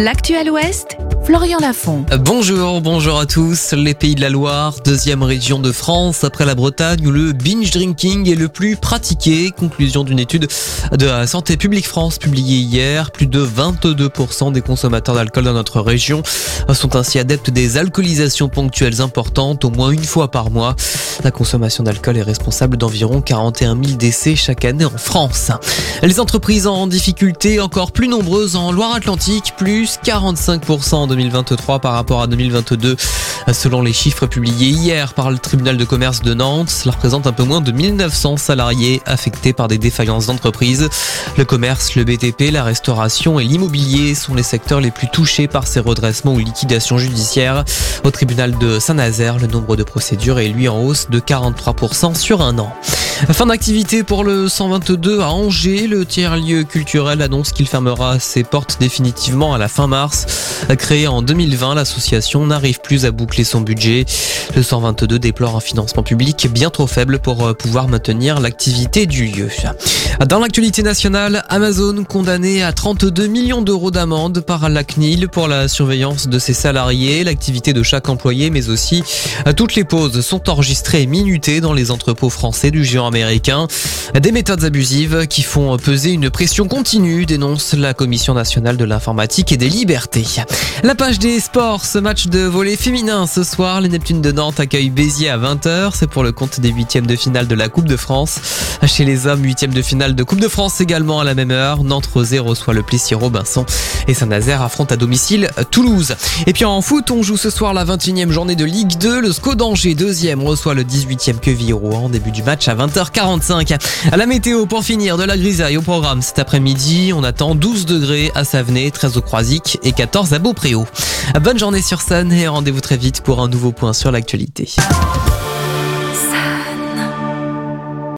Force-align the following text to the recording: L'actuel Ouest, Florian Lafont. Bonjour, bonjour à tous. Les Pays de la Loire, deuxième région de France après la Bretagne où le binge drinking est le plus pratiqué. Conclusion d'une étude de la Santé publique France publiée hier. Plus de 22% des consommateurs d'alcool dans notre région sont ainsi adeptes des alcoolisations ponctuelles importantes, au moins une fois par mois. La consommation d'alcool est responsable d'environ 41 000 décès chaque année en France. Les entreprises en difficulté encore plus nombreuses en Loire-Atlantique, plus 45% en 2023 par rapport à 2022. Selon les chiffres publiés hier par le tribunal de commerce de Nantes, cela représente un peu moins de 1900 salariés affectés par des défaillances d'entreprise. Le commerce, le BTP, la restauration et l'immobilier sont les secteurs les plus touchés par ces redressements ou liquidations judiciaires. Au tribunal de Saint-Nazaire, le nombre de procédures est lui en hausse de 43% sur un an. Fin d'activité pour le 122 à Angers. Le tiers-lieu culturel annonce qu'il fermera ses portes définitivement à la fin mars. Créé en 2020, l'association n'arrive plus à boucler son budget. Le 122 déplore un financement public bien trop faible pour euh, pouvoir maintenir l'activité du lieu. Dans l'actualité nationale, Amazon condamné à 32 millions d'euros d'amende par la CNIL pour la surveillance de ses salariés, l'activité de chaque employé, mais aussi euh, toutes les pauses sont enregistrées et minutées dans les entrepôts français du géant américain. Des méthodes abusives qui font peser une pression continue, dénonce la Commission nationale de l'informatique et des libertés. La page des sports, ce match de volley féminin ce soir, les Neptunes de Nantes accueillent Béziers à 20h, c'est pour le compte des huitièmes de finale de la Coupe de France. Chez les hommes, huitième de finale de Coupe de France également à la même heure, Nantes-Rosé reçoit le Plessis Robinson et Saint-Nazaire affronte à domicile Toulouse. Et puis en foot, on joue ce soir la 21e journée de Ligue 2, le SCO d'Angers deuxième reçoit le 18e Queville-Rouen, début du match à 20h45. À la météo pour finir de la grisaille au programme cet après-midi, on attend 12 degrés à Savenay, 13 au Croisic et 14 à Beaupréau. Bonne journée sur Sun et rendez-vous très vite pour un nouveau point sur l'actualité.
L'actuel 0.00 0.48
Ouest, 0.48 0.96
Florian 1.28 1.58
Lafont. 1.60 2.06
Bonjour, 2.20 2.80
bonjour 2.80 3.20
à 3.20 3.26
tous. 3.26 3.72
Les 3.72 3.92
Pays 3.92 4.14
de 4.14 4.22
la 4.22 4.30
Loire, 4.30 4.76
deuxième 4.82 5.22
région 5.22 5.58
de 5.58 5.72
France 5.72 6.24
après 6.24 6.46
la 6.46 6.54
Bretagne 6.54 7.06
où 7.06 7.10
le 7.10 7.32
binge 7.32 7.70
drinking 7.70 8.26
est 8.30 8.34
le 8.34 8.48
plus 8.48 8.76
pratiqué. 8.76 9.50
Conclusion 9.50 10.04
d'une 10.04 10.20
étude 10.20 10.48
de 10.90 11.04
la 11.04 11.26
Santé 11.26 11.58
publique 11.58 11.86
France 11.86 12.16
publiée 12.16 12.60
hier. 12.60 13.10
Plus 13.10 13.26
de 13.26 13.44
22% 13.44 14.52
des 14.52 14.62
consommateurs 14.62 15.16
d'alcool 15.16 15.44
dans 15.44 15.52
notre 15.52 15.82
région 15.82 16.22
sont 16.72 16.96
ainsi 16.96 17.18
adeptes 17.18 17.50
des 17.50 17.76
alcoolisations 17.76 18.48
ponctuelles 18.48 19.02
importantes, 19.02 19.66
au 19.66 19.70
moins 19.70 19.90
une 19.90 20.04
fois 20.04 20.30
par 20.30 20.50
mois. 20.50 20.76
La 21.24 21.30
consommation 21.30 21.84
d'alcool 21.84 22.16
est 22.16 22.22
responsable 22.22 22.78
d'environ 22.78 23.20
41 23.20 23.76
000 23.82 23.96
décès 23.98 24.34
chaque 24.34 24.64
année 24.64 24.86
en 24.86 24.96
France. 24.96 25.50
Les 26.02 26.20
entreprises 26.20 26.66
en 26.66 26.86
difficulté 26.86 27.60
encore 27.60 27.92
plus 27.92 28.08
nombreuses 28.08 28.56
en 28.56 28.72
Loire-Atlantique, 28.72 29.52
plus 29.58 29.98
45% 30.04 30.94
en 30.94 31.06
2023 31.18 31.80
par 31.80 31.94
rapport 31.94 32.22
à 32.22 32.28
2022. 32.28 32.94
Selon 33.52 33.82
les 33.82 33.92
chiffres 33.92 34.26
publiés 34.26 34.68
hier 34.68 35.14
par 35.14 35.32
le 35.32 35.38
tribunal 35.38 35.76
de 35.76 35.84
commerce 35.84 36.22
de 36.22 36.32
Nantes, 36.32 36.70
cela 36.70 36.92
représente 36.92 37.26
un 37.26 37.32
peu 37.32 37.42
moins 37.42 37.60
de 37.60 37.72
1900 37.72 38.36
salariés 38.36 39.02
affectés 39.04 39.52
par 39.52 39.66
des 39.66 39.78
défaillances 39.78 40.26
d'entreprise. 40.26 40.88
Le 41.36 41.44
commerce, 41.44 41.96
le 41.96 42.04
BTP, 42.04 42.52
la 42.52 42.62
restauration 42.62 43.40
et 43.40 43.44
l'immobilier 43.44 44.14
sont 44.14 44.34
les 44.34 44.44
secteurs 44.44 44.80
les 44.80 44.92
plus 44.92 45.08
touchés 45.08 45.48
par 45.48 45.66
ces 45.66 45.80
redressements 45.80 46.34
ou 46.34 46.38
liquidations 46.38 46.98
judiciaires. 46.98 47.64
Au 48.04 48.12
tribunal 48.12 48.56
de 48.58 48.78
Saint-Nazaire, 48.78 49.38
le 49.38 49.48
nombre 49.48 49.74
de 49.74 49.82
procédures 49.82 50.38
est 50.38 50.48
lui 50.48 50.68
en 50.68 50.80
hausse 50.80 51.10
de 51.10 51.18
43% 51.18 52.14
sur 52.14 52.42
un 52.42 52.58
an. 52.60 52.72
Fin 53.32 53.46
d'activité 53.46 54.04
pour 54.04 54.22
le 54.22 54.48
122 54.48 55.20
à 55.20 55.30
Angers. 55.30 55.88
Le 55.88 56.06
tiers-lieu 56.06 56.62
culturel 56.62 57.20
annonce 57.20 57.50
qu'il 57.50 57.66
fermera 57.66 58.20
ses 58.20 58.44
portes 58.44 58.76
définitivement 58.78 59.54
à 59.54 59.58
la 59.58 59.66
fin 59.66 59.88
mars. 59.88 60.26
Créé 60.78 61.07
en 61.08 61.22
2020, 61.22 61.74
l'association 61.74 62.46
n'arrive 62.46 62.80
plus 62.80 63.04
à 63.04 63.10
boucler 63.10 63.44
son 63.44 63.60
budget. 63.60 64.04
Le 64.54 64.62
122 64.62 65.18
déplore 65.18 65.56
un 65.56 65.60
financement 65.60 66.02
public 66.02 66.48
bien 66.52 66.70
trop 66.70 66.86
faible 66.86 67.18
pour 67.18 67.46
euh, 67.46 67.54
pouvoir 67.54 67.88
maintenir 67.88 68.40
l'activité 68.40 69.06
du 69.06 69.26
lieu. 69.26 69.48
Dans 70.26 70.40
l'actualité 70.40 70.82
nationale, 70.82 71.44
Amazon 71.48 72.04
condamné 72.04 72.62
à 72.62 72.72
32 72.72 73.26
millions 73.26 73.62
d'euros 73.62 73.90
d'amende 73.90 74.40
par 74.40 74.68
la 74.68 74.84
CNIL 74.84 75.28
pour 75.28 75.48
la 75.48 75.68
surveillance 75.68 76.28
de 76.28 76.38
ses 76.38 76.54
salariés, 76.54 77.24
l'activité 77.24 77.72
de 77.72 77.82
chaque 77.82 78.08
employé, 78.08 78.50
mais 78.50 78.68
aussi 78.68 79.02
euh, 79.46 79.52
toutes 79.52 79.74
les 79.74 79.84
pauses 79.84 80.20
sont 80.20 80.50
enregistrées 80.50 81.02
et 81.02 81.06
minutées 81.06 81.60
dans 81.60 81.72
les 81.72 81.90
entrepôts 81.90 82.30
français 82.30 82.70
du 82.70 82.84
géant 82.84 83.06
américain. 83.06 83.66
Des 84.20 84.32
méthodes 84.32 84.64
abusives 84.64 85.26
qui 85.26 85.42
font 85.42 85.76
peser 85.76 86.12
une 86.12 86.30
pression 86.30 86.66
continue, 86.66 87.26
dénonce 87.26 87.74
la 87.74 87.94
Commission 87.94 88.34
nationale 88.34 88.76
de 88.76 88.84
l'informatique 88.84 89.52
et 89.52 89.56
des 89.56 89.68
libertés. 89.68 90.26
La 90.88 90.94
page 90.94 91.18
des 91.18 91.38
sports, 91.38 91.84
ce 91.84 91.98
match 91.98 92.28
de 92.28 92.38
volley 92.38 92.74
féminin 92.74 93.26
ce 93.26 93.44
soir, 93.44 93.82
les 93.82 93.90
Neptunes 93.90 94.22
de 94.22 94.32
Nantes 94.32 94.58
accueillent 94.58 94.88
Béziers 94.88 95.28
à 95.28 95.36
20h, 95.36 95.90
c'est 95.92 96.06
pour 96.06 96.22
le 96.22 96.32
compte 96.32 96.60
des 96.60 96.70
huitièmes 96.70 97.06
de 97.06 97.14
finale 97.14 97.46
de 97.46 97.54
la 97.54 97.68
Coupe 97.68 97.86
de 97.86 97.98
France. 97.98 98.40
Chez 98.86 99.04
les 99.04 99.26
hommes, 99.26 99.44
huitième 99.44 99.74
de 99.74 99.82
finale 99.82 100.14
de 100.14 100.22
Coupe 100.22 100.40
de 100.40 100.48
France 100.48 100.80
également 100.80 101.20
à 101.20 101.24
la 101.24 101.34
même 101.34 101.50
heure, 101.50 101.84
Nantes-Rosé 101.84 102.38
reçoit 102.38 102.72
le 102.72 102.82
Plessis 102.82 103.14
Robinson 103.14 103.66
et 104.06 104.14
Saint-Nazaire 104.14 104.62
affronte 104.62 104.90
à 104.90 104.96
domicile 104.96 105.50
Toulouse. 105.70 106.16
Et 106.46 106.54
puis 106.54 106.64
en 106.64 106.80
foot, 106.80 107.10
on 107.10 107.22
joue 107.22 107.36
ce 107.36 107.50
soir 107.50 107.74
la 107.74 107.84
21e 107.84 108.30
journée 108.30 108.56
de 108.56 108.64
Ligue 108.64 108.96
2, 108.96 109.20
le 109.20 109.30
SCO 109.30 109.54
d'Angers 109.54 109.94
deuxième 109.94 110.42
reçoit 110.42 110.72
le 110.72 110.84
18e 110.84 111.38
Queville-Rouen, 111.38 112.08
début 112.08 112.30
du 112.30 112.42
match 112.42 112.66
à 112.66 112.74
20h45. 112.74 113.78
À 114.10 114.16
la 114.16 114.24
météo 114.24 114.64
pour 114.64 114.82
finir 114.84 115.18
de 115.18 115.24
la 115.24 115.36
grisaille 115.36 115.76
au 115.76 115.82
programme 115.82 116.22
cet 116.22 116.38
après-midi, 116.38 117.12
on 117.14 117.24
attend 117.24 117.54
12 117.54 117.84
degrés 117.84 118.32
à 118.34 118.44
Savenay, 118.44 118.90
13 118.90 119.18
au 119.18 119.20
Croisic 119.20 119.78
et 119.82 119.92
14 119.92 120.32
à 120.32 120.38
Beaupréau. 120.78 121.40
Bonne 121.40 121.58
journée 121.58 121.82
sur 121.82 122.00
Sun 122.00 122.32
et 122.32 122.48
rendez-vous 122.48 122.80
très 122.80 122.96
vite 122.96 123.22
pour 123.22 123.40
un 123.40 123.48
nouveau 123.48 123.72
point 123.72 123.92
sur 123.92 124.10
l'actualité. 124.10 124.74